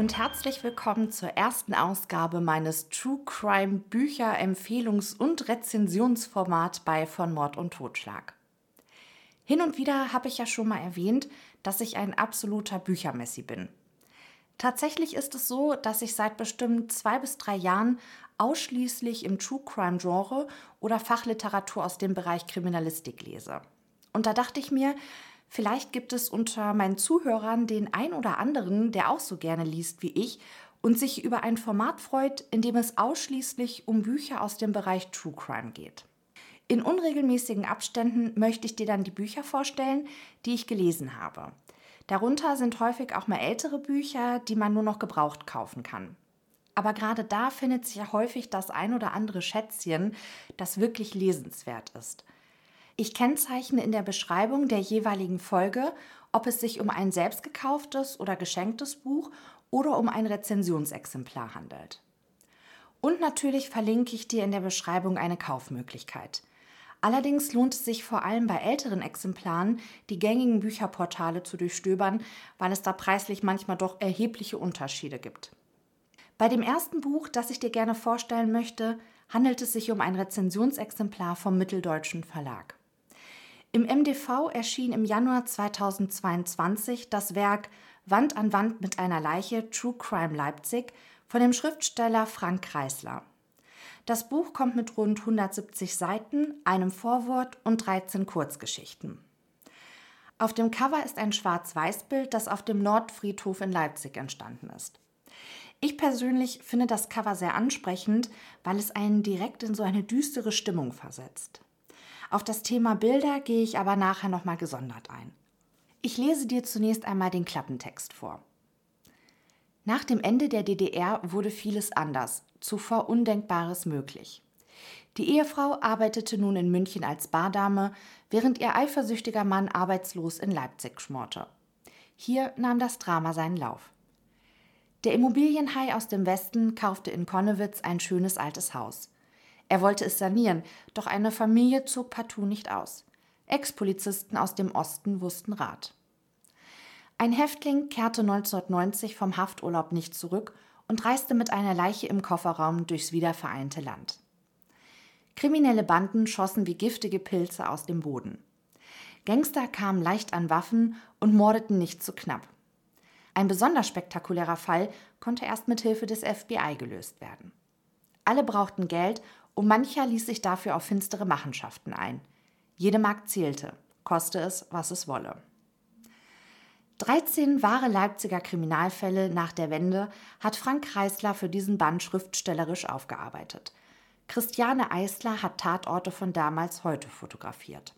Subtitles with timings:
[0.00, 7.34] und herzlich willkommen zur ersten Ausgabe meines True Crime Bücher Empfehlungs- und Rezensionsformat bei Von
[7.34, 8.32] Mord und Totschlag.
[9.44, 11.28] Hin und wieder habe ich ja schon mal erwähnt,
[11.62, 13.68] dass ich ein absoluter Büchermessi bin.
[14.56, 17.98] Tatsächlich ist es so, dass ich seit bestimmt zwei bis drei Jahren
[18.38, 20.48] ausschließlich im True Crime Genre
[20.80, 23.60] oder Fachliteratur aus dem Bereich Kriminalistik lese.
[24.14, 24.94] Und da dachte ich mir,
[25.50, 30.02] vielleicht gibt es unter meinen Zuhörern den ein oder anderen, der auch so gerne liest
[30.02, 30.40] wie ich
[30.80, 35.10] und sich über ein Format freut, in dem es ausschließlich um Bücher aus dem Bereich
[35.10, 36.06] True Crime geht.
[36.68, 40.06] In unregelmäßigen Abständen möchte ich dir dann die Bücher vorstellen,
[40.46, 41.52] die ich gelesen habe.
[42.06, 46.16] Darunter sind häufig auch mal ältere Bücher, die man nur noch gebraucht kaufen kann.
[46.76, 50.14] Aber gerade da findet sich ja häufig das ein oder andere Schätzchen,
[50.56, 52.24] das wirklich lesenswert ist.
[53.00, 55.94] Ich kennzeichne in der Beschreibung der jeweiligen Folge,
[56.32, 59.30] ob es sich um ein selbst gekauftes oder geschenktes Buch
[59.70, 62.02] oder um ein Rezensionsexemplar handelt.
[63.00, 66.42] Und natürlich verlinke ich dir in der Beschreibung eine Kaufmöglichkeit.
[67.00, 72.22] Allerdings lohnt es sich vor allem bei älteren Exemplaren, die gängigen Bücherportale zu durchstöbern,
[72.58, 75.52] weil es da preislich manchmal doch erhebliche Unterschiede gibt.
[76.36, 78.98] Bei dem ersten Buch, das ich dir gerne vorstellen möchte,
[79.30, 82.74] handelt es sich um ein Rezensionsexemplar vom Mitteldeutschen Verlag.
[83.72, 87.68] Im MDV erschien im Januar 2022 das Werk
[88.04, 90.92] Wand an Wand mit einer Leiche True Crime Leipzig
[91.28, 93.22] von dem Schriftsteller Frank Kreisler.
[94.06, 99.18] Das Buch kommt mit rund 170 Seiten, einem Vorwort und 13 Kurzgeschichten.
[100.38, 104.98] Auf dem Cover ist ein Schwarz-Weiß-Bild, das auf dem Nordfriedhof in Leipzig entstanden ist.
[105.80, 108.30] Ich persönlich finde das Cover sehr ansprechend,
[108.64, 111.60] weil es einen direkt in so eine düstere Stimmung versetzt.
[112.30, 115.32] Auf das Thema Bilder gehe ich aber nachher nochmal gesondert ein.
[116.00, 118.40] Ich lese dir zunächst einmal den Klappentext vor.
[119.84, 124.42] Nach dem Ende der DDR wurde vieles anders, zuvor Undenkbares möglich.
[125.16, 127.92] Die Ehefrau arbeitete nun in München als Bardame,
[128.30, 131.48] während ihr eifersüchtiger Mann arbeitslos in Leipzig schmorte.
[132.16, 133.90] Hier nahm das Drama seinen Lauf.
[135.04, 139.10] Der Immobilienhai aus dem Westen kaufte in Konnewitz ein schönes altes Haus.
[139.70, 140.64] Er wollte es sanieren,
[140.94, 143.04] doch eine Familie zog partout nicht aus.
[143.46, 145.94] Ex-Polizisten aus dem Osten wussten Rat.
[147.18, 150.54] Ein Häftling kehrte 1990 vom Hafturlaub nicht zurück
[150.88, 154.18] und reiste mit einer Leiche im Kofferraum durchs wiedervereinte Land.
[155.36, 158.42] Kriminelle Banden schossen wie giftige Pilze aus dem Boden.
[159.24, 162.48] Gangster kamen leicht an Waffen und mordeten nicht zu knapp.
[163.34, 164.88] Ein besonders spektakulärer Fall
[165.20, 167.52] konnte erst mit Hilfe des FBI gelöst werden.
[168.24, 169.22] Alle brauchten Geld
[169.54, 172.20] und mancher ließ sich dafür auf finstere Machenschaften ein.
[172.76, 173.74] Jede Mark zählte,
[174.04, 175.42] koste es, was es wolle.
[176.98, 183.72] 13 wahre Leipziger Kriminalfälle nach der Wende hat Frank Kreisler für diesen Band schriftstellerisch aufgearbeitet.
[184.28, 187.94] Christiane Eisler hat Tatorte von damals heute fotografiert.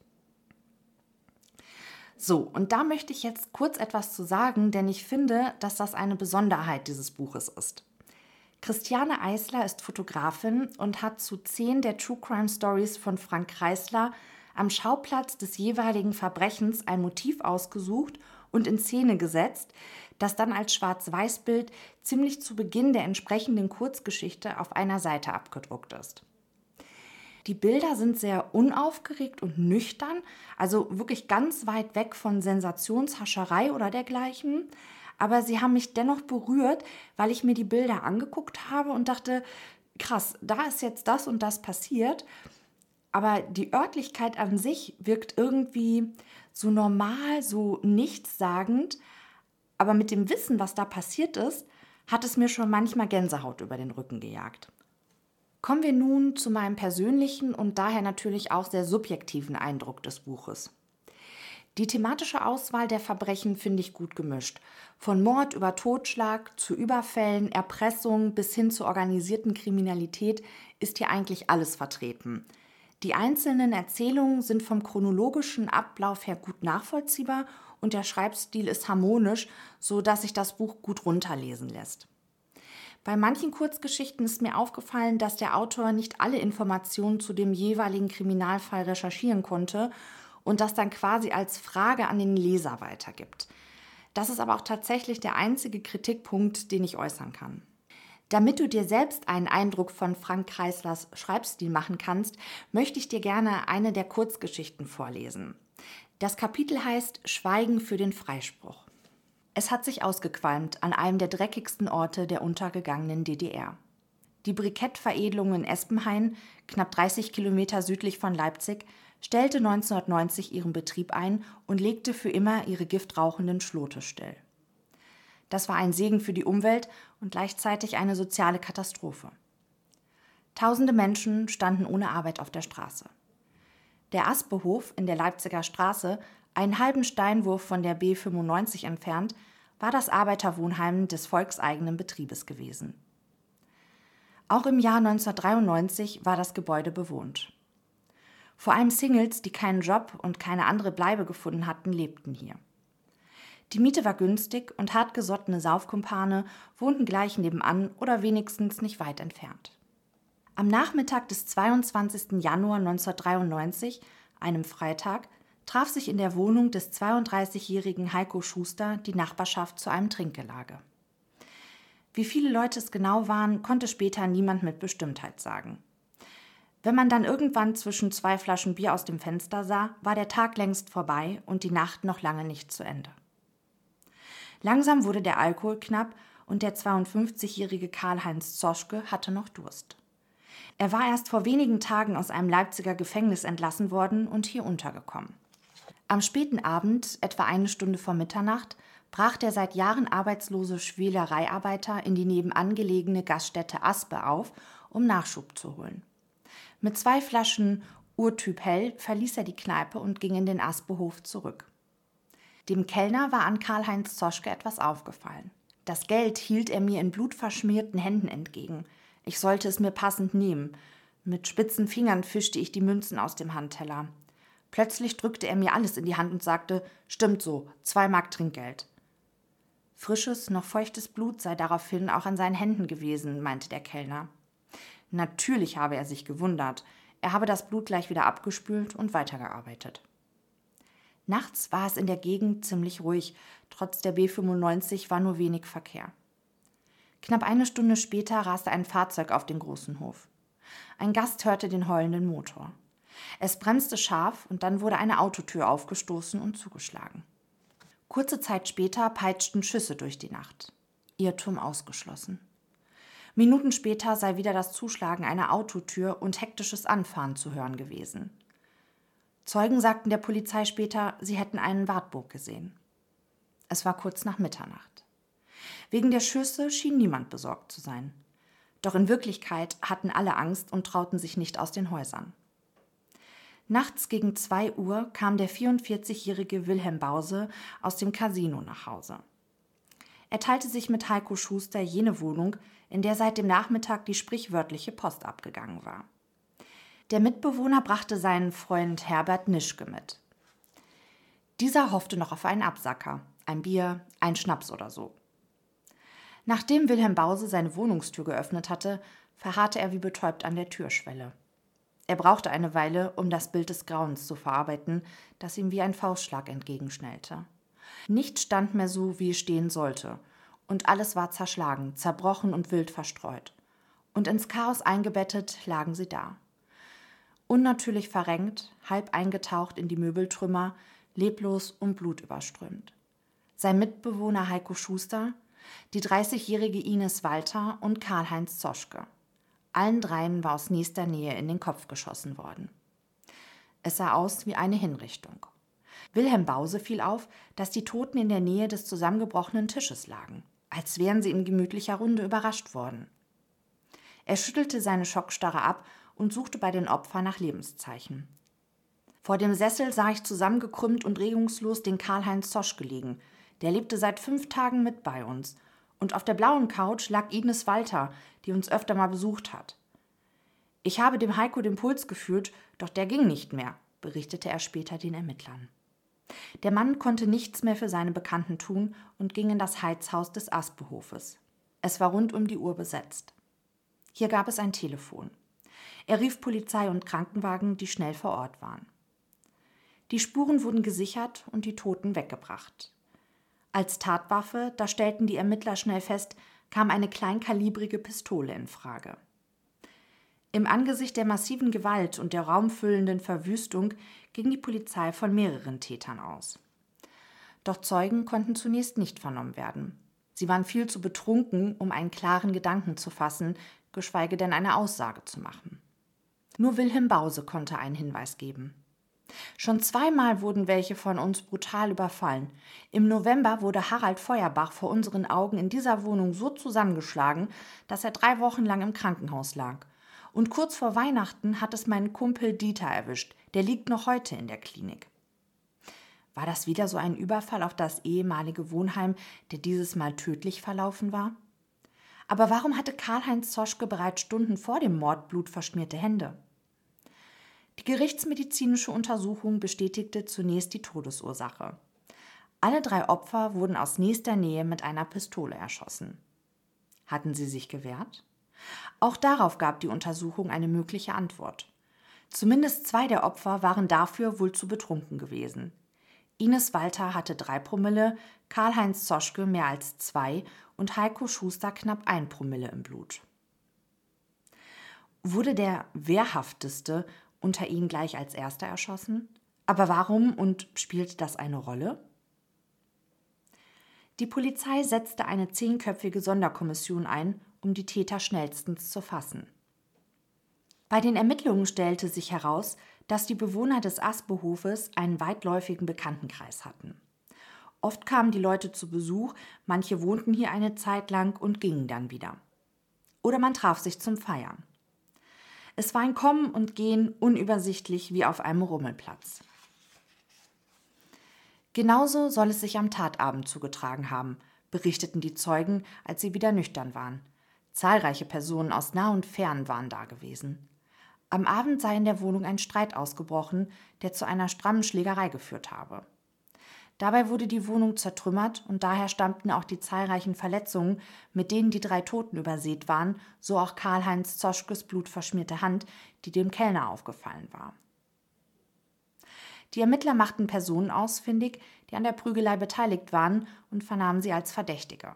[2.16, 5.92] So, und da möchte ich jetzt kurz etwas zu sagen, denn ich finde, dass das
[5.92, 7.84] eine Besonderheit dieses Buches ist.
[8.62, 14.12] Christiane Eisler ist Fotografin und hat zu zehn der True Crime Stories von Frank Kreisler
[14.54, 18.20] am Schauplatz des jeweiligen Verbrechens ein Motiv ausgesucht
[18.52, 19.74] und in Szene gesetzt,
[20.20, 21.72] das dann als Schwarz-Weiß-Bild
[22.02, 26.22] ziemlich zu Beginn der entsprechenden Kurzgeschichte auf einer Seite abgedruckt ist.
[27.48, 30.22] Die Bilder sind sehr unaufgeregt und nüchtern,
[30.56, 34.68] also wirklich ganz weit weg von Sensationshascherei oder dergleichen.
[35.22, 36.82] Aber sie haben mich dennoch berührt,
[37.16, 39.44] weil ich mir die Bilder angeguckt habe und dachte,
[39.96, 42.24] krass, da ist jetzt das und das passiert.
[43.12, 46.12] Aber die Örtlichkeit an sich wirkt irgendwie
[46.52, 48.98] so normal, so nichtssagend.
[49.78, 51.68] Aber mit dem Wissen, was da passiert ist,
[52.08, 54.72] hat es mir schon manchmal Gänsehaut über den Rücken gejagt.
[55.60, 60.74] Kommen wir nun zu meinem persönlichen und daher natürlich auch sehr subjektiven Eindruck des Buches.
[61.78, 64.60] Die thematische Auswahl der Verbrechen finde ich gut gemischt.
[64.98, 70.42] Von Mord über Totschlag zu Überfällen, Erpressung bis hin zur organisierten Kriminalität
[70.80, 72.44] ist hier eigentlich alles vertreten.
[73.02, 77.46] Die einzelnen Erzählungen sind vom chronologischen Ablauf her gut nachvollziehbar
[77.80, 79.48] und der Schreibstil ist harmonisch,
[79.80, 82.06] so dass sich das Buch gut runterlesen lässt.
[83.02, 88.08] Bei manchen Kurzgeschichten ist mir aufgefallen, dass der Autor nicht alle Informationen zu dem jeweiligen
[88.08, 89.90] Kriminalfall recherchieren konnte
[90.44, 93.48] und das dann quasi als Frage an den Leser weitergibt.
[94.14, 97.62] Das ist aber auch tatsächlich der einzige Kritikpunkt, den ich äußern kann.
[98.28, 102.36] Damit du dir selbst einen Eindruck von Frank Kreislers Schreibstil machen kannst,
[102.72, 105.54] möchte ich dir gerne eine der Kurzgeschichten vorlesen.
[106.18, 108.86] Das Kapitel heißt Schweigen für den Freispruch.
[109.54, 113.76] Es hat sich ausgequalmt an einem der dreckigsten Orte der untergegangenen DDR.
[114.46, 116.36] Die Brikettveredelung in Espenhain,
[116.66, 118.86] knapp 30 Kilometer südlich von Leipzig,
[119.22, 124.36] stellte 1990 ihren Betrieb ein und legte für immer ihre giftrauchenden Schlote still.
[125.48, 126.88] Das war ein Segen für die Umwelt
[127.20, 129.30] und gleichzeitig eine soziale Katastrophe.
[130.54, 133.08] Tausende Menschen standen ohne Arbeit auf der Straße.
[134.12, 136.18] Der Aspehof in der Leipziger Straße
[136.54, 139.34] einen halben Steinwurf von der B95 entfernt,
[139.78, 142.94] war das Arbeiterwohnheim des volkseigenen Betriebes gewesen.
[144.48, 147.51] Auch im Jahr 1993 war das Gebäude bewohnt.
[148.56, 152.54] Vor allem Singles, die keinen Job und keine andere Bleibe gefunden hatten, lebten hier.
[153.72, 156.44] Die Miete war günstig und hartgesottene Saufkumpane
[156.76, 159.72] wohnten gleich nebenan oder wenigstens nicht weit entfernt.
[160.54, 162.42] Am Nachmittag des 22.
[162.42, 164.02] Januar 1993,
[164.38, 165.28] einem Freitag,
[165.64, 170.78] traf sich in der Wohnung des 32-jährigen Heiko Schuster die Nachbarschaft zu einem Trinkgelage.
[172.12, 175.78] Wie viele Leute es genau waren, konnte später niemand mit Bestimmtheit sagen.
[176.82, 180.56] Wenn man dann irgendwann zwischen zwei Flaschen Bier aus dem Fenster sah, war der Tag
[180.56, 183.10] längst vorbei und die Nacht noch lange nicht zu Ende.
[184.62, 186.14] Langsam wurde der Alkohol knapp
[186.46, 189.96] und der 52-jährige Karl-Heinz Zoschke hatte noch Durst.
[190.78, 195.34] Er war erst vor wenigen Tagen aus einem Leipziger Gefängnis entlassen worden und hier untergekommen.
[196.08, 198.76] Am späten Abend, etwa eine Stunde vor Mitternacht,
[199.12, 204.52] brach der seit Jahren arbeitslose Schwelereiarbeiter in die nebenan gelegene Gaststätte Aspe auf,
[204.90, 206.02] um Nachschub zu holen.
[206.82, 207.84] Mit zwei Flaschen
[208.16, 211.64] Urtyp Hell verließ er die Kneipe und ging in den Aspehof zurück.
[212.68, 215.52] Dem Kellner war an Karl-Heinz Zoschke etwas aufgefallen.
[215.84, 218.84] Das Geld hielt er mir in blutverschmierten Händen entgegen.
[219.24, 220.76] Ich sollte es mir passend nehmen.
[221.24, 224.08] Mit spitzen Fingern fischte ich die Münzen aus dem Handteller.
[224.72, 228.88] Plötzlich drückte er mir alles in die Hand und sagte: Stimmt so, zwei Mark Trinkgeld.
[229.94, 234.28] Frisches, noch feuchtes Blut sei daraufhin auch an seinen Händen gewesen, meinte der Kellner.
[235.12, 236.84] Natürlich habe er sich gewundert.
[237.20, 240.02] Er habe das Blut gleich wieder abgespült und weitergearbeitet.
[241.26, 243.36] Nachts war es in der Gegend ziemlich ruhig,
[243.70, 246.12] trotz der B95 war nur wenig Verkehr.
[247.20, 250.28] Knapp eine Stunde später raste ein Fahrzeug auf den großen Hof.
[250.98, 252.72] Ein Gast hörte den heulenden Motor.
[253.38, 257.22] Es bremste scharf und dann wurde eine Autotür aufgestoßen und zugeschlagen.
[258.08, 260.72] Kurze Zeit später peitschten Schüsse durch die Nacht.
[261.18, 262.40] Irrtum ausgeschlossen.
[263.34, 268.30] Minuten später sei wieder das Zuschlagen einer Autotür und hektisches Anfahren zu hören gewesen.
[269.46, 272.78] Zeugen sagten der Polizei später, sie hätten einen Wartburg gesehen.
[273.68, 275.04] Es war kurz nach Mitternacht.
[275.90, 278.12] Wegen der Schüsse schien niemand besorgt zu sein.
[278.82, 282.32] Doch in Wirklichkeit hatten alle Angst und trauten sich nicht aus den Häusern.
[283.68, 287.48] Nachts gegen zwei Uhr kam der 44-jährige Wilhelm Bause
[287.80, 289.20] aus dem Casino nach Hause.
[290.32, 292.56] Er teilte sich mit Heiko Schuster jene Wohnung,
[292.88, 296.06] in der seit dem Nachmittag die sprichwörtliche Post abgegangen war.
[297.10, 300.18] Der Mitbewohner brachte seinen Freund Herbert Nischke mit.
[301.60, 305.14] Dieser hoffte noch auf einen Absacker, ein Bier, ein Schnaps oder so.
[306.46, 309.02] Nachdem Wilhelm Bause seine Wohnungstür geöffnet hatte,
[309.36, 311.32] verharrte er wie betäubt an der Türschwelle.
[312.06, 315.02] Er brauchte eine Weile, um das Bild des Grauens zu verarbeiten,
[315.38, 317.44] das ihm wie ein Faustschlag entgegenschnellte.
[318.08, 320.18] Nichts stand mehr so, wie es stehen sollte,
[320.66, 323.52] und alles war zerschlagen, zerbrochen und wild verstreut.
[324.14, 326.36] Und ins Chaos eingebettet lagen sie da.
[327.46, 330.74] Unnatürlich verrenkt, halb eingetaucht in die Möbeltrümmer,
[331.14, 332.92] leblos und blutüberströmt.
[333.56, 335.34] Sein Mitbewohner Heiko Schuster,
[335.94, 339.06] die 30-jährige Ines Walter und Karl-Heinz Zoschke.
[339.72, 342.68] Allen dreien war aus nächster Nähe in den Kopf geschossen worden.
[343.82, 345.46] Es sah aus wie eine Hinrichtung.
[346.12, 350.42] Wilhelm Bause fiel auf, dass die Toten in der Nähe des zusammengebrochenen Tisches lagen,
[350.72, 353.06] als wären sie in gemütlicher Runde überrascht worden.
[354.24, 358.28] Er schüttelte seine Schockstarre ab und suchte bei den Opfern nach Lebenszeichen.
[359.22, 363.20] Vor dem Sessel sah ich zusammengekrümmt und regungslos den Karl-Heinz Zosch gelegen.
[363.60, 365.56] Der lebte seit fünf Tagen mit bei uns.
[366.00, 368.12] Und auf der blauen Couch lag Ines Walter,
[368.44, 369.76] die uns öfter mal besucht hat.
[370.82, 374.98] Ich habe dem Heiko den Puls gefühlt, doch der ging nicht mehr, berichtete er später
[374.98, 375.68] den Ermittlern.
[376.62, 380.52] Der Mann konnte nichts mehr für seine Bekannten tun und ging in das Heizhaus des
[380.52, 381.38] Aspehofes.
[381.80, 383.34] Es war rund um die Uhr besetzt.
[384.12, 385.30] Hier gab es ein Telefon.
[386.06, 388.86] Er rief Polizei und Krankenwagen, die schnell vor Ort waren.
[390.10, 392.92] Die Spuren wurden gesichert und die Toten weggebracht.
[393.72, 396.36] Als Tatwaffe, da stellten die Ermittler schnell fest,
[396.70, 399.16] kam eine kleinkalibrige Pistole in Frage.
[400.54, 403.94] Im Angesicht der massiven Gewalt und der raumfüllenden Verwüstung
[404.34, 406.58] ging die Polizei von mehreren Tätern aus.
[407.64, 409.98] Doch Zeugen konnten zunächst nicht vernommen werden.
[410.34, 413.56] Sie waren viel zu betrunken, um einen klaren Gedanken zu fassen,
[413.92, 415.80] geschweige denn eine Aussage zu machen.
[416.58, 418.74] Nur Wilhelm Bause konnte einen Hinweis geben.
[419.56, 422.50] Schon zweimal wurden welche von uns brutal überfallen.
[422.90, 427.48] Im November wurde Harald Feuerbach vor unseren Augen in dieser Wohnung so zusammengeschlagen,
[427.88, 429.86] dass er drei Wochen lang im Krankenhaus lag.
[430.32, 433.34] Und kurz vor Weihnachten hat es meinen Kumpel Dieter erwischt.
[433.54, 435.06] Der liegt noch heute in der Klinik.
[436.34, 439.14] War das wieder so ein Überfall auf das ehemalige Wohnheim,
[439.50, 441.36] der dieses Mal tödlich verlaufen war?
[442.28, 446.38] Aber warum hatte Karl-Heinz Zoschke bereits Stunden vor dem Mord blutverschmierte Hände?
[447.78, 451.76] Die gerichtsmedizinische Untersuchung bestätigte zunächst die Todesursache.
[452.60, 456.16] Alle drei Opfer wurden aus nächster Nähe mit einer Pistole erschossen.
[457.06, 458.24] Hatten sie sich gewehrt?
[459.00, 461.68] Auch darauf gab die Untersuchung eine mögliche Antwort.
[462.30, 465.72] Zumindest zwei der Opfer waren dafür wohl zu betrunken gewesen.
[466.38, 468.16] Ines Walter hatte drei Promille,
[468.48, 470.44] Karl-Heinz Zoschke mehr als zwei
[470.76, 473.20] und Heiko Schuster knapp ein Promille im Blut.
[475.22, 477.06] Wurde der wehrhafteste
[477.40, 479.28] unter ihnen gleich als erster erschossen?
[479.66, 482.02] Aber warum und spielt das eine Rolle?
[484.18, 489.46] Die Polizei setzte eine zehnköpfige Sonderkommission ein, um die Täter schnellstens zu fassen.
[490.88, 492.76] Bei den Ermittlungen stellte sich heraus,
[493.06, 497.00] dass die Bewohner des Asbehofes einen weitläufigen Bekanntenkreis hatten.
[497.80, 499.34] Oft kamen die Leute zu Besuch,
[499.66, 502.36] manche wohnten hier eine Zeit lang und gingen dann wieder.
[503.22, 504.62] Oder man traf sich zum Feiern.
[505.74, 509.42] Es war ein Kommen und Gehen unübersichtlich wie auf einem Rummelplatz.
[511.72, 514.36] Genauso soll es sich am Tatabend zugetragen haben,
[514.70, 517.22] berichteten die Zeugen, als sie wieder nüchtern waren.
[517.72, 520.68] Zahlreiche Personen aus nah und fern waren da gewesen.
[521.30, 523.70] Am Abend sei in der Wohnung ein Streit ausgebrochen,
[524.02, 526.04] der zu einer strammen Schlägerei geführt habe.
[526.98, 531.00] Dabei wurde die Wohnung zertrümmert und daher stammten auch die zahlreichen Verletzungen,
[531.32, 535.86] mit denen die drei Toten übersät waren, so auch Karl-Heinz Zoschkes blutverschmierte Hand,
[536.24, 537.74] die dem Kellner aufgefallen war.
[539.74, 544.52] Die Ermittler machten Personen ausfindig, die an der Prügelei beteiligt waren und vernahmen sie als
[544.52, 545.14] Verdächtige.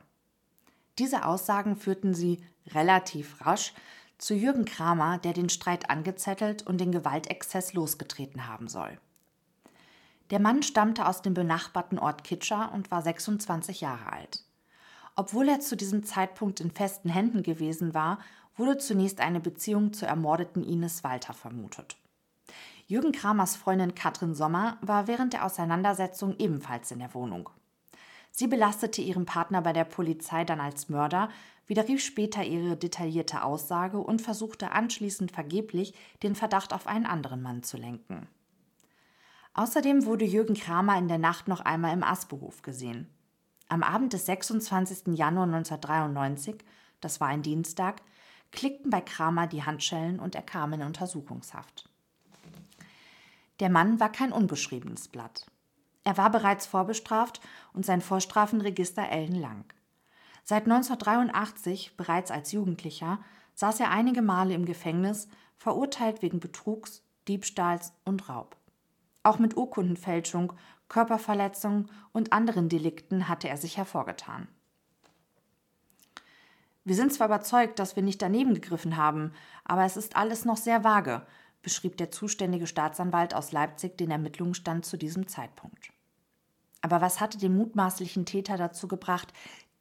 [0.99, 3.73] Diese Aussagen führten sie relativ rasch
[4.19, 8.99] zu Jürgen Kramer, der den Streit angezettelt und den Gewaltexzess losgetreten haben soll.
[10.31, 14.43] Der Mann stammte aus dem benachbarten Ort Kitscher und war 26 Jahre alt.
[15.15, 18.19] Obwohl er zu diesem Zeitpunkt in festen Händen gewesen war,
[18.57, 21.97] wurde zunächst eine Beziehung zur ermordeten Ines Walter vermutet.
[22.87, 27.50] Jürgen Kramers Freundin Katrin Sommer war während der Auseinandersetzung ebenfalls in der Wohnung.
[28.38, 31.31] Sie belastete ihren Partner bei der Polizei dann als Mörder,
[31.66, 37.62] widerrief später ihre detaillierte Aussage und versuchte anschließend vergeblich, den Verdacht auf einen anderen Mann
[37.62, 38.28] zu lenken.
[39.55, 43.09] Außerdem wurde Jürgen Kramer in der Nacht noch einmal im Aspehof gesehen.
[43.71, 45.16] Am Abend des 26.
[45.16, 46.57] Januar 1993,
[47.00, 48.02] das war ein Dienstag,
[48.52, 51.88] klickten bei Kramer die Handschellen und er kam in Untersuchungshaft.
[53.61, 55.47] Der Mann war kein unbeschriebenes Blatt.
[56.07, 57.41] Er war bereits vorbestraft
[57.73, 59.65] und sein Vorstrafenregister ellenlang.
[60.45, 63.19] Seit 1983, bereits als Jugendlicher,
[63.55, 68.57] saß er einige Male im Gefängnis, verurteilt wegen Betrugs, Diebstahls und Raub.
[69.25, 70.53] Auch mit Urkundenfälschung,
[70.89, 74.47] Körperverletzung und anderen Delikten hatte er sich hervorgetan.
[76.85, 79.33] Wir sind zwar überzeugt, dass wir nicht daneben gegriffen haben,
[79.65, 81.27] aber es ist alles noch sehr vage,
[81.63, 85.96] beschrieb der zuständige Staatsanwalt aus Leipzig den Ermittlungsstand zu diesem Zeitpunkt.
[86.87, 89.33] Aber was hatte den mutmaßlichen Täter dazu gebracht,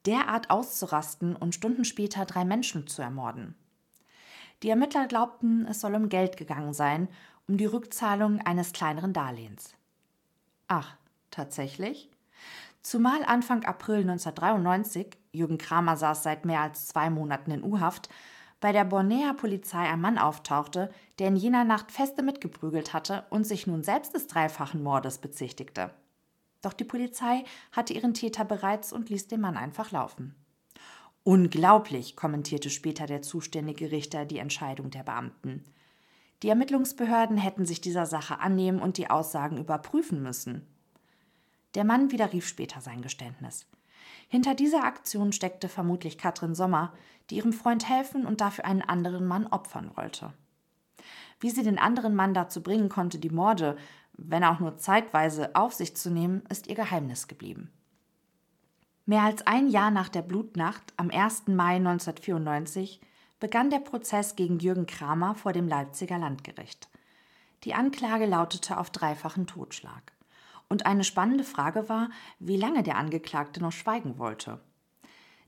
[0.06, 3.54] derart auszurasten und Stunden später drei Menschen zu ermorden?
[4.64, 7.06] Die Ermittler glaubten, es soll um Geld gegangen sein
[7.46, 9.74] um die Rückzahlung eines kleineren Darlehens.
[10.66, 10.96] Ach,
[11.30, 12.10] tatsächlich?
[12.82, 18.08] Zumal Anfang April 1993, Jürgen Kramer saß seit mehr als zwei Monaten in U-Haft,
[18.60, 23.46] bei der Bornea Polizei ein Mann auftauchte, der in jener Nacht Feste mitgeprügelt hatte und
[23.46, 25.92] sich nun selbst des dreifachen Mordes bezichtigte.
[26.66, 30.34] Doch die Polizei hatte ihren Täter bereits und ließ den Mann einfach laufen.
[31.22, 35.62] Unglaublich, kommentierte später der zuständige Richter die Entscheidung der Beamten.
[36.42, 40.66] Die Ermittlungsbehörden hätten sich dieser Sache annehmen und die Aussagen überprüfen müssen.
[41.76, 43.66] Der Mann widerrief später sein Geständnis.
[44.26, 46.92] Hinter dieser Aktion steckte vermutlich Katrin Sommer,
[47.30, 50.32] die ihrem Freund helfen und dafür einen anderen Mann opfern wollte.
[51.38, 53.76] Wie sie den anderen Mann dazu bringen konnte, die Morde,
[54.16, 57.70] wenn auch nur zeitweise, auf sich zu nehmen, ist ihr Geheimnis geblieben.
[59.04, 61.48] Mehr als ein Jahr nach der Blutnacht am 1.
[61.48, 63.00] Mai 1994
[63.38, 66.88] begann der Prozess gegen Jürgen Kramer vor dem Leipziger Landgericht.
[67.64, 70.12] Die Anklage lautete auf dreifachen Totschlag.
[70.68, 74.60] Und eine spannende Frage war, wie lange der Angeklagte noch schweigen wollte.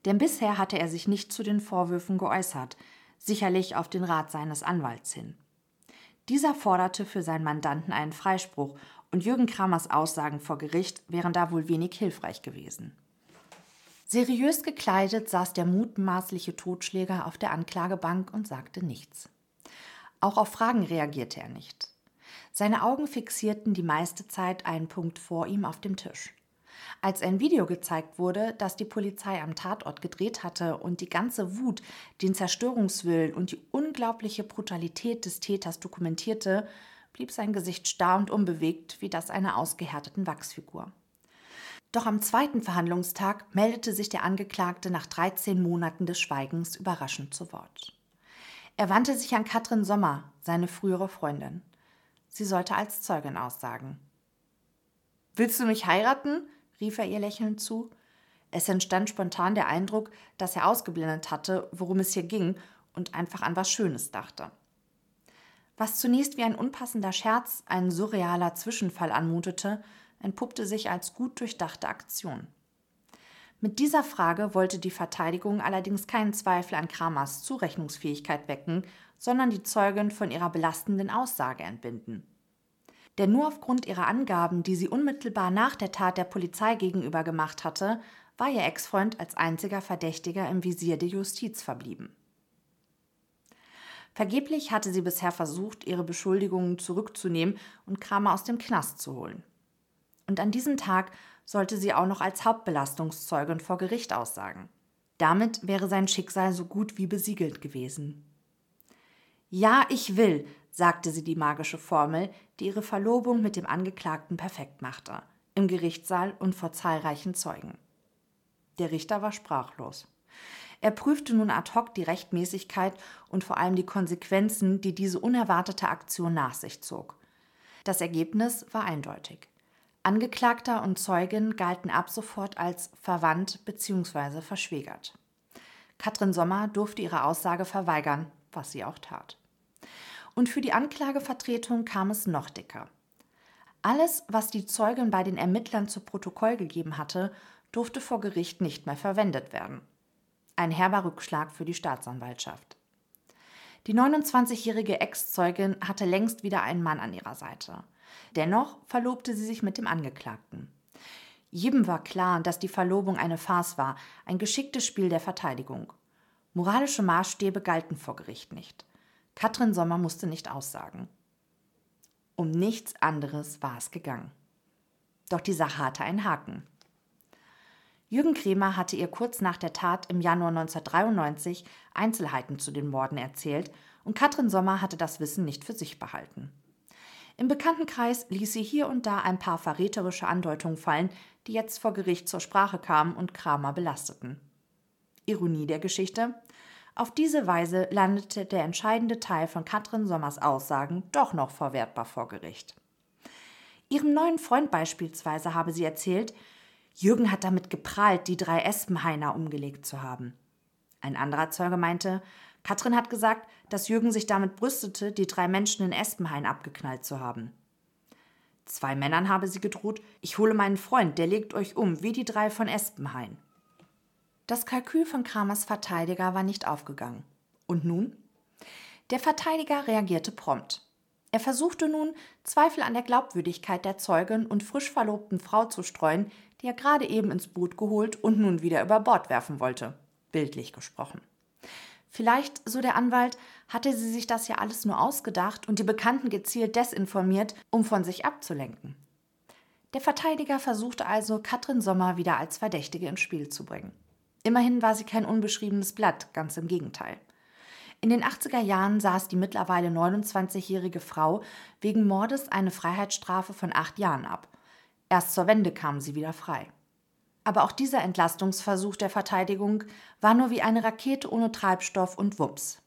[0.05, 2.77] Denn bisher hatte er sich nicht zu den Vorwürfen geäußert,
[3.19, 5.37] sicherlich auf den Rat seines Anwalts hin.
[6.29, 8.75] Dieser forderte für seinen Mandanten einen Freispruch
[9.11, 12.95] und Jürgen Kramers Aussagen vor Gericht wären da wohl wenig hilfreich gewesen.
[14.05, 19.29] Seriös gekleidet saß der mutmaßliche Totschläger auf der Anklagebank und sagte nichts.
[20.21, 21.89] Auch auf Fragen reagierte er nicht.
[22.53, 26.35] Seine Augen fixierten die meiste Zeit einen Punkt vor ihm auf dem Tisch.
[27.01, 31.59] Als ein Video gezeigt wurde, das die Polizei am Tatort gedreht hatte und die ganze
[31.59, 31.83] Wut,
[32.23, 36.67] den Zerstörungswillen und die unglaubliche Brutalität des Täters dokumentierte,
[37.13, 40.93] blieb sein Gesicht starr und unbewegt wie das einer ausgehärteten Wachsfigur.
[41.91, 47.51] Doch am zweiten Verhandlungstag meldete sich der Angeklagte nach 13 Monaten des Schweigens überraschend zu
[47.53, 47.95] Wort.
[48.77, 51.63] Er wandte sich an Katrin Sommer, seine frühere Freundin.
[52.29, 53.99] Sie sollte als Zeugin aussagen.
[55.35, 56.49] Willst du mich heiraten?
[56.81, 57.91] Rief er ihr lächelnd zu.
[58.51, 62.57] Es entstand spontan der Eindruck, dass er ausgeblendet hatte, worum es hier ging,
[62.95, 64.51] und einfach an was Schönes dachte.
[65.77, 69.83] Was zunächst wie ein unpassender Scherz, ein surrealer Zwischenfall anmutete,
[70.21, 72.49] entpuppte sich als gut durchdachte Aktion.
[73.61, 78.85] Mit dieser Frage wollte die Verteidigung allerdings keinen Zweifel an Kramers Zurechnungsfähigkeit wecken,
[79.19, 82.25] sondern die Zeugin von ihrer belastenden Aussage entbinden.
[83.19, 87.65] Denn nur aufgrund ihrer Angaben, die sie unmittelbar nach der Tat der Polizei gegenüber gemacht
[87.65, 88.01] hatte,
[88.37, 92.15] war ihr Ex-Freund als einziger Verdächtiger im Visier der Justiz verblieben.
[94.15, 99.43] Vergeblich hatte sie bisher versucht, ihre Beschuldigungen zurückzunehmen und Kramer aus dem Knast zu holen.
[100.29, 101.11] Und an diesem Tag
[101.45, 104.69] sollte sie auch noch als Hauptbelastungszeugin vor Gericht aussagen.
[105.19, 108.25] Damit wäre sein Schicksal so gut wie besiegelt gewesen.
[109.51, 110.47] Ja, ich will,
[110.79, 112.31] sagte sie die magische Formel,
[112.61, 115.23] die ihre Verlobung mit dem Angeklagten perfekt machte,
[115.57, 117.77] im Gerichtssaal und vor zahlreichen Zeugen.
[118.79, 120.07] Der Richter war sprachlos.
[120.81, 122.95] Er prüfte nun ad hoc die Rechtmäßigkeit
[123.29, 127.17] und vor allem die Konsequenzen, die diese unerwartete Aktion nach sich zog.
[127.83, 129.49] Das Ergebnis war eindeutig.
[130.05, 134.43] Angeklagter und Zeugin galten ab sofort als verwandt bzw.
[134.43, 135.19] verschwägert.
[135.99, 139.37] Katrin Sommer durfte ihre Aussage verweigern, was sie auch tat.
[140.35, 142.89] Und für die Anklagevertretung kam es noch dicker.
[143.83, 147.33] Alles, was die Zeugin bei den Ermittlern zu Protokoll gegeben hatte,
[147.73, 149.81] durfte vor Gericht nicht mehr verwendet werden.
[150.57, 152.77] Ein herber Rückschlag für die Staatsanwaltschaft.
[153.87, 157.85] Die 29-jährige Ex-Zeugin hatte längst wieder einen Mann an ihrer Seite.
[158.37, 160.73] Dennoch verlobte sie sich mit dem Angeklagten.
[161.51, 165.93] Jedem war klar, dass die Verlobung eine Farce war, ein geschicktes Spiel der Verteidigung.
[166.53, 168.85] Moralische Maßstäbe galten vor Gericht nicht.
[169.39, 171.09] Katrin Sommer musste nicht aussagen.
[172.35, 174.33] Um nichts anderes war es gegangen.
[175.29, 176.67] Doch die Sache hatte einen Haken.
[178.09, 183.17] Jürgen Kremer hatte ihr kurz nach der Tat im Januar 1993 Einzelheiten zu den Morden
[183.17, 183.71] erzählt
[184.03, 186.51] und Katrin Sommer hatte das Wissen nicht für sich behalten.
[187.37, 191.11] Im Bekanntenkreis ließ sie hier und da ein paar verräterische Andeutungen fallen,
[191.47, 194.41] die jetzt vor Gericht zur Sprache kamen und Kramer belasteten.
[195.27, 196.35] Ironie der Geschichte?
[196.99, 202.27] Auf diese Weise landete der entscheidende Teil von Katrin Sommers Aussagen doch noch verwertbar vor
[202.27, 202.75] Gericht.
[203.89, 206.35] Ihrem neuen Freund beispielsweise habe sie erzählt,
[206.97, 210.35] Jürgen hat damit geprahlt, die drei Espenhainer umgelegt zu haben.
[211.01, 212.21] Ein anderer Zeuge meinte,
[212.65, 217.21] Katrin hat gesagt, dass Jürgen sich damit brüstete, die drei Menschen in Espenhain abgeknallt zu
[217.21, 217.53] haben.
[218.65, 222.25] Zwei Männern habe sie gedroht, ich hole meinen Freund, der legt euch um, wie die
[222.25, 223.39] drei von Espenhain.
[224.49, 227.23] Das Kalkül von Kramers Verteidiger war nicht aufgegangen.
[227.67, 228.17] Und nun?
[229.11, 230.87] Der Verteidiger reagierte prompt.
[231.33, 236.33] Er versuchte nun, Zweifel an der Glaubwürdigkeit der Zeugin und frisch verlobten Frau zu streuen,
[236.63, 239.93] die er gerade eben ins Boot geholt und nun wieder über Bord werfen wollte.
[240.33, 241.21] Bildlich gesprochen.
[242.09, 243.37] Vielleicht, so der Anwalt,
[243.69, 248.03] hatte sie sich das ja alles nur ausgedacht und die Bekannten gezielt desinformiert, um von
[248.03, 248.97] sich abzulenken.
[249.93, 253.93] Der Verteidiger versuchte also, Katrin Sommer wieder als Verdächtige ins Spiel zu bringen.
[254.49, 257.19] Immerhin war sie kein unbeschriebenes Blatt, ganz im Gegenteil.
[258.01, 261.43] In den 80er Jahren saß die mittlerweile 29-jährige Frau
[261.83, 264.49] wegen Mordes eine Freiheitsstrafe von acht Jahren ab.
[265.11, 266.67] Erst zur Wende kam sie wieder frei.
[267.45, 269.85] Aber auch dieser Entlastungsversuch der Verteidigung
[270.23, 272.81] war nur wie eine Rakete ohne Treibstoff und Wups.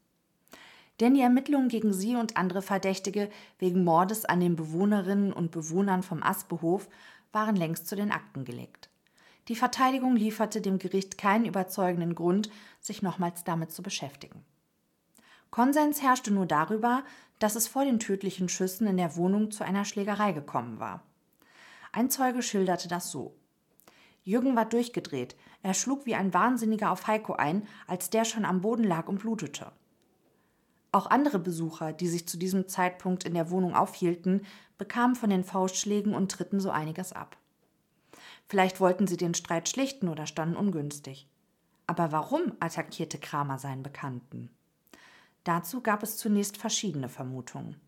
[1.00, 6.02] Denn die Ermittlungen gegen sie und andere Verdächtige wegen Mordes an den Bewohnerinnen und Bewohnern
[6.02, 6.89] vom Aspehof
[7.32, 8.90] waren längst zu den Akten gelegt.
[9.47, 12.49] Die Verteidigung lieferte dem Gericht keinen überzeugenden Grund,
[12.80, 14.45] sich nochmals damit zu beschäftigen.
[15.49, 17.04] Konsens herrschte nur darüber,
[17.39, 21.04] dass es vor den tödlichen Schüssen in der Wohnung zu einer Schlägerei gekommen war.
[21.91, 23.36] Ein Zeuge schilderte das so.
[24.23, 25.36] Jürgen war durchgedreht.
[25.63, 29.19] Er schlug wie ein Wahnsinniger auf Heiko ein, als der schon am Boden lag und
[29.19, 29.71] blutete.
[30.93, 34.45] Auch andere Besucher, die sich zu diesem Zeitpunkt in der Wohnung aufhielten,
[34.77, 37.38] bekamen von den Faustschlägen und Tritten so einiges ab.
[38.51, 41.25] Vielleicht wollten sie den Streit schlichten oder standen ungünstig.
[41.87, 44.49] Aber warum attackierte Kramer seinen Bekannten?
[45.45, 47.79] Dazu gab es zunächst verschiedene Vermutungen.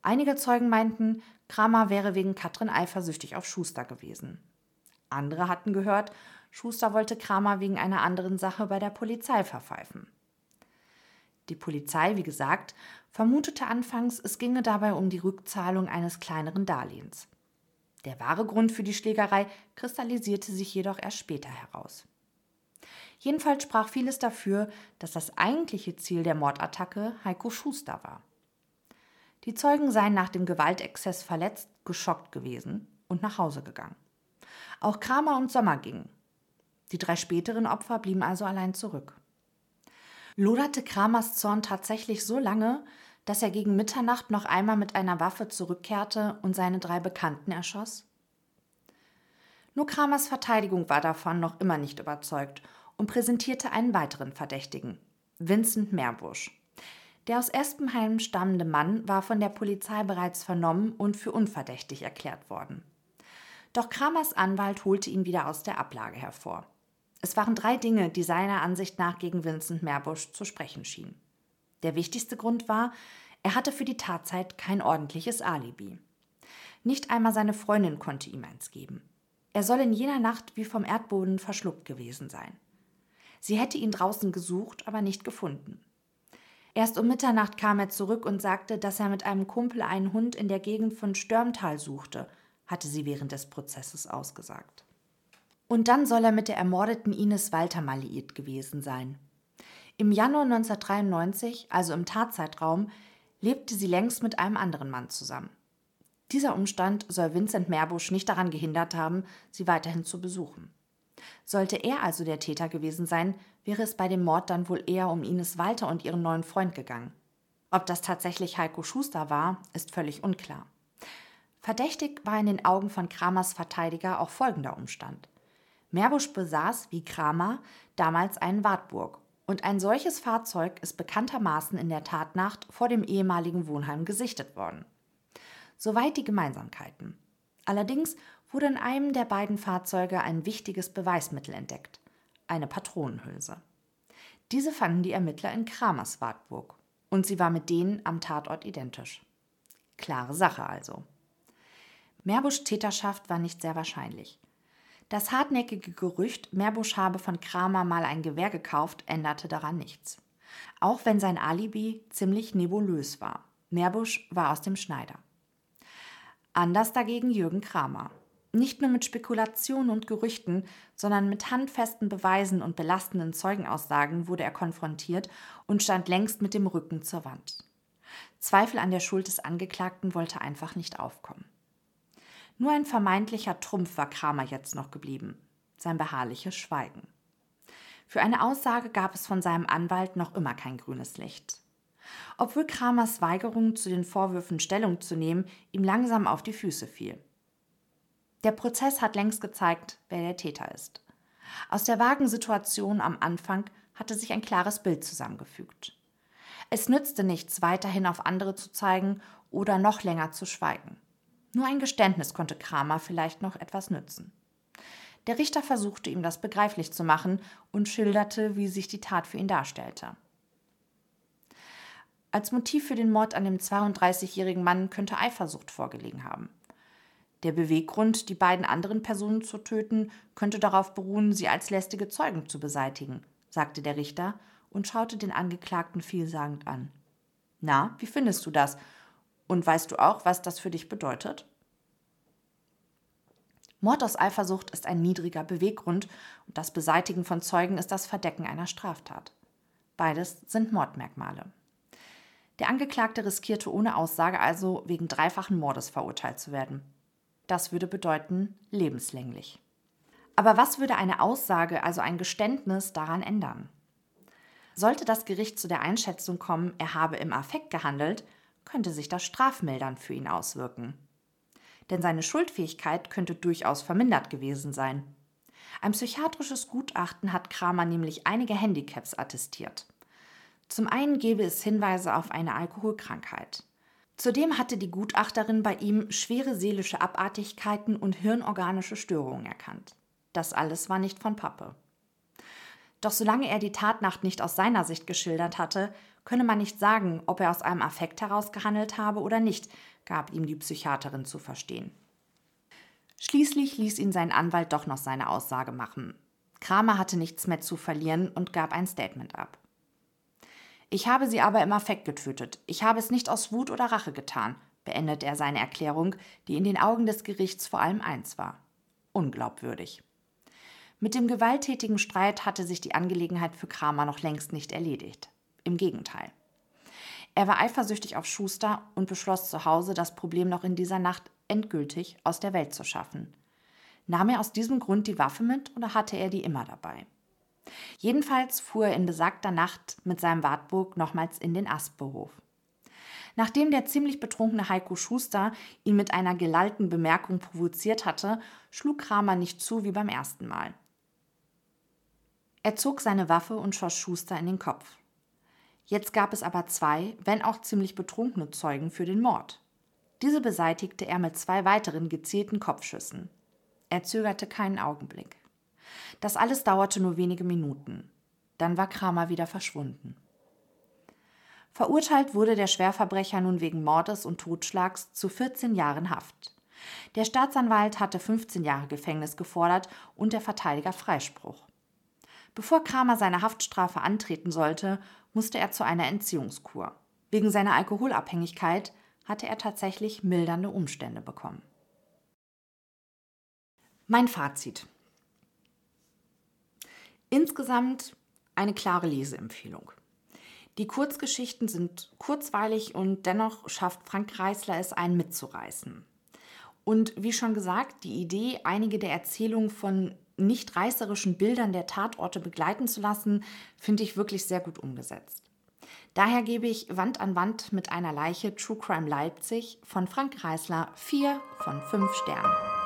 [0.00, 4.42] Einige Zeugen meinten, Kramer wäre wegen Katrin eifersüchtig auf Schuster gewesen.
[5.10, 6.12] Andere hatten gehört,
[6.50, 10.10] Schuster wollte Kramer wegen einer anderen Sache bei der Polizei verpfeifen.
[11.50, 12.74] Die Polizei, wie gesagt,
[13.10, 17.28] vermutete anfangs, es ginge dabei um die Rückzahlung eines kleineren Darlehens.
[18.04, 22.04] Der wahre Grund für die Schlägerei kristallisierte sich jedoch erst später heraus.
[23.18, 28.22] Jedenfalls sprach vieles dafür, dass das eigentliche Ziel der Mordattacke Heiko Schuster war.
[29.44, 33.96] Die Zeugen seien nach dem Gewaltexzess verletzt, geschockt gewesen und nach Hause gegangen.
[34.80, 36.08] Auch Kramer und Sommer gingen.
[36.92, 39.16] Die drei späteren Opfer blieben also allein zurück.
[40.36, 42.84] Loderte Kramers Zorn tatsächlich so lange,
[43.28, 48.08] dass er gegen Mitternacht noch einmal mit einer Waffe zurückkehrte und seine drei Bekannten erschoss?
[49.74, 52.62] Nur Kramers Verteidigung war davon noch immer nicht überzeugt
[52.96, 54.98] und präsentierte einen weiteren Verdächtigen,
[55.38, 56.50] Vincent Meerbusch.
[57.26, 62.48] Der aus Espenheim stammende Mann war von der Polizei bereits vernommen und für unverdächtig erklärt
[62.48, 62.82] worden.
[63.74, 66.64] Doch Kramers Anwalt holte ihn wieder aus der Ablage hervor.
[67.20, 71.20] Es waren drei Dinge, die seiner Ansicht nach gegen Vincent Meerbusch zu sprechen schienen.
[71.82, 72.92] Der wichtigste Grund war,
[73.42, 75.98] er hatte für die Tatzeit kein ordentliches Alibi.
[76.84, 79.02] Nicht einmal seine Freundin konnte ihm eins geben.
[79.52, 82.56] Er soll in jener Nacht wie vom Erdboden verschluckt gewesen sein.
[83.40, 85.80] Sie hätte ihn draußen gesucht, aber nicht gefunden.
[86.74, 90.36] Erst um Mitternacht kam er zurück und sagte, dass er mit einem Kumpel einen Hund
[90.36, 92.28] in der Gegend von Störmtal suchte,
[92.66, 94.84] hatte sie während des Prozesses ausgesagt.
[95.66, 99.18] Und dann soll er mit der ermordeten Ines Walter liiert gewesen sein.
[100.00, 102.88] Im Januar 1993, also im Tatzeitraum,
[103.40, 105.50] lebte sie längst mit einem anderen Mann zusammen.
[106.30, 110.72] Dieser Umstand soll Vincent Meerbusch nicht daran gehindert haben, sie weiterhin zu besuchen.
[111.44, 113.34] Sollte er also der Täter gewesen sein,
[113.64, 116.76] wäre es bei dem Mord dann wohl eher um Ines Walter und ihren neuen Freund
[116.76, 117.12] gegangen.
[117.72, 120.66] Ob das tatsächlich Heiko Schuster war, ist völlig unklar.
[121.60, 125.28] Verdächtig war in den Augen von Kramers Verteidiger auch folgender Umstand.
[125.90, 127.58] Meerbusch besaß, wie Kramer,
[127.96, 129.18] damals einen Wartburg.
[129.48, 134.84] Und ein solches Fahrzeug ist bekanntermaßen in der Tatnacht vor dem ehemaligen Wohnheim gesichtet worden.
[135.78, 137.16] Soweit die Gemeinsamkeiten.
[137.64, 138.14] Allerdings
[138.50, 141.98] wurde in einem der beiden Fahrzeuge ein wichtiges Beweismittel entdeckt,
[142.46, 143.56] eine Patronenhülse.
[144.52, 146.74] Diese fanden die Ermittler in Kramers Wartburg
[147.08, 149.22] und sie war mit denen am Tatort identisch.
[149.96, 151.04] Klare Sache also.
[152.22, 154.38] Meerbusch Täterschaft war nicht sehr wahrscheinlich.
[155.08, 160.18] Das hartnäckige Gerücht, Meerbusch habe von Kramer mal ein Gewehr gekauft, änderte daran nichts.
[160.80, 163.44] Auch wenn sein Alibi ziemlich nebulös war.
[163.70, 165.14] Meerbusch war aus dem Schneider.
[166.52, 168.10] Anders dagegen Jürgen Kramer.
[168.52, 174.50] Nicht nur mit Spekulationen und Gerüchten, sondern mit handfesten Beweisen und belastenden Zeugenaussagen wurde er
[174.50, 175.28] konfrontiert
[175.66, 177.64] und stand längst mit dem Rücken zur Wand.
[178.40, 181.44] Zweifel an der Schuld des Angeklagten wollte einfach nicht aufkommen.
[182.58, 185.38] Nur ein vermeintlicher Trumpf war Kramer jetzt noch geblieben,
[185.76, 187.06] sein beharrliches Schweigen.
[188.08, 191.60] Für eine Aussage gab es von seinem Anwalt noch immer kein grünes Licht.
[192.36, 197.22] Obwohl Kramers Weigerung, zu den Vorwürfen Stellung zu nehmen, ihm langsam auf die Füße fiel.
[198.44, 201.02] Der Prozess hat längst gezeigt, wer der Täter ist.
[201.68, 205.96] Aus der vagen Situation am Anfang hatte sich ein klares Bild zusammengefügt.
[206.70, 211.00] Es nützte nichts, weiterhin auf andere zu zeigen oder noch länger zu schweigen.
[211.54, 214.32] Nur ein Geständnis konnte Kramer vielleicht noch etwas nützen.
[215.26, 219.36] Der Richter versuchte ihm das begreiflich zu machen und schilderte, wie sich die Tat für
[219.36, 220.16] ihn darstellte.
[222.30, 226.50] Als Motiv für den Mord an dem 32-jährigen Mann könnte Eifersucht vorgelegen haben.
[227.42, 232.48] Der Beweggrund, die beiden anderen Personen zu töten, könnte darauf beruhen, sie als lästige Zeugen
[232.48, 234.38] zu beseitigen, sagte der Richter
[234.70, 236.90] und schaute den Angeklagten vielsagend an.
[237.60, 238.76] Na, wie findest du das?
[239.48, 241.44] Und weißt du auch, was das für dich bedeutet?
[243.80, 246.08] Mord aus Eifersucht ist ein niedriger Beweggrund
[246.46, 249.32] und das Beseitigen von Zeugen ist das Verdecken einer Straftat.
[249.96, 251.46] Beides sind Mordmerkmale.
[252.58, 256.82] Der Angeklagte riskierte ohne Aussage also wegen dreifachen Mordes verurteilt zu werden.
[257.46, 259.60] Das würde bedeuten lebenslänglich.
[260.34, 263.68] Aber was würde eine Aussage, also ein Geständnis, daran ändern?
[264.74, 268.24] Sollte das Gericht zu der Einschätzung kommen, er habe im Affekt gehandelt,
[268.68, 270.94] könnte sich das strafmildernd für ihn auswirken.
[271.90, 275.04] denn seine Schuldfähigkeit könnte durchaus vermindert gewesen sein.
[275.80, 279.86] Ein psychiatrisches Gutachten hat Kramer nämlich einige Handicaps attestiert.
[280.68, 283.64] Zum einen gebe es Hinweise auf eine Alkoholkrankheit.
[284.18, 289.94] Zudem hatte die Gutachterin bei ihm schwere seelische Abartigkeiten und hirnorganische Störungen erkannt.
[290.32, 291.74] Das alles war nicht von Pappe.
[293.00, 295.92] Doch solange er die Tatnacht nicht aus seiner Sicht geschildert hatte,
[296.24, 299.68] könne man nicht sagen, ob er aus einem Affekt heraus gehandelt habe oder nicht,
[300.04, 301.90] gab ihm die Psychiaterin zu verstehen.
[303.20, 306.14] Schließlich ließ ihn sein Anwalt doch noch seine Aussage machen.
[306.60, 309.58] Kramer hatte nichts mehr zu verlieren und gab ein Statement ab.
[310.90, 312.58] Ich habe sie aber im Affekt getötet.
[312.66, 316.14] Ich habe es nicht aus Wut oder Rache getan, beendet er seine Erklärung,
[316.46, 318.58] die in den Augen des Gerichts vor allem eins war.
[319.12, 320.02] Unglaubwürdig.
[321.00, 325.30] Mit dem gewalttätigen Streit hatte sich die Angelegenheit für Kramer noch längst nicht erledigt.
[325.62, 326.32] Im Gegenteil.
[327.36, 331.30] Er war eifersüchtig auf Schuster und beschloss zu Hause, das Problem noch in dieser Nacht
[331.46, 333.32] endgültig aus der Welt zu schaffen.
[334.08, 337.06] Nahm er aus diesem Grund die Waffe mit oder hatte er die immer dabei?
[337.98, 342.32] Jedenfalls fuhr er in besagter Nacht mit seinem Wartburg nochmals in den Aspehof.
[343.36, 345.52] Nachdem der ziemlich betrunkene Heiko Schuster
[345.84, 348.40] ihn mit einer gelallten Bemerkung provoziert hatte,
[348.72, 350.74] schlug Kramer nicht zu wie beim ersten Mal.
[352.68, 354.84] Er zog seine Waffe und schoss Schuster in den Kopf.
[355.86, 359.58] Jetzt gab es aber zwei, wenn auch ziemlich betrunkene Zeugen für den Mord.
[360.20, 363.30] Diese beseitigte er mit zwei weiteren gezielten Kopfschüssen.
[363.88, 365.36] Er zögerte keinen Augenblick.
[366.20, 368.10] Das alles dauerte nur wenige Minuten.
[368.58, 370.14] Dann war Kramer wieder verschwunden.
[371.72, 376.54] Verurteilt wurde der Schwerverbrecher nun wegen Mordes und Totschlags zu 14 Jahren Haft.
[377.14, 381.64] Der Staatsanwalt hatte 15 Jahre Gefängnis gefordert und der Verteidiger Freispruch.
[382.58, 384.98] Bevor Kramer seine Haftstrafe antreten sollte,
[385.32, 386.92] musste er zu einer Entziehungskur.
[387.30, 388.92] Wegen seiner Alkoholabhängigkeit
[389.24, 391.62] hatte er tatsächlich mildernde Umstände bekommen.
[394.08, 394.88] Mein Fazit.
[397.30, 398.16] Insgesamt
[398.56, 399.92] eine klare Leseempfehlung.
[400.78, 406.04] Die Kurzgeschichten sind kurzweilig und dennoch schafft Frank Reisler es, einen mitzureißen.
[406.82, 412.40] Und wie schon gesagt, die Idee, einige der Erzählungen von nicht reißerischen Bildern der Tatorte
[412.40, 413.44] begleiten zu lassen,
[413.76, 415.42] finde ich wirklich sehr gut umgesetzt.
[416.14, 420.90] Daher gebe ich Wand an Wand mit einer Leiche True Crime Leipzig von Frank Reisler
[420.96, 422.77] 4 von 5 Sternen.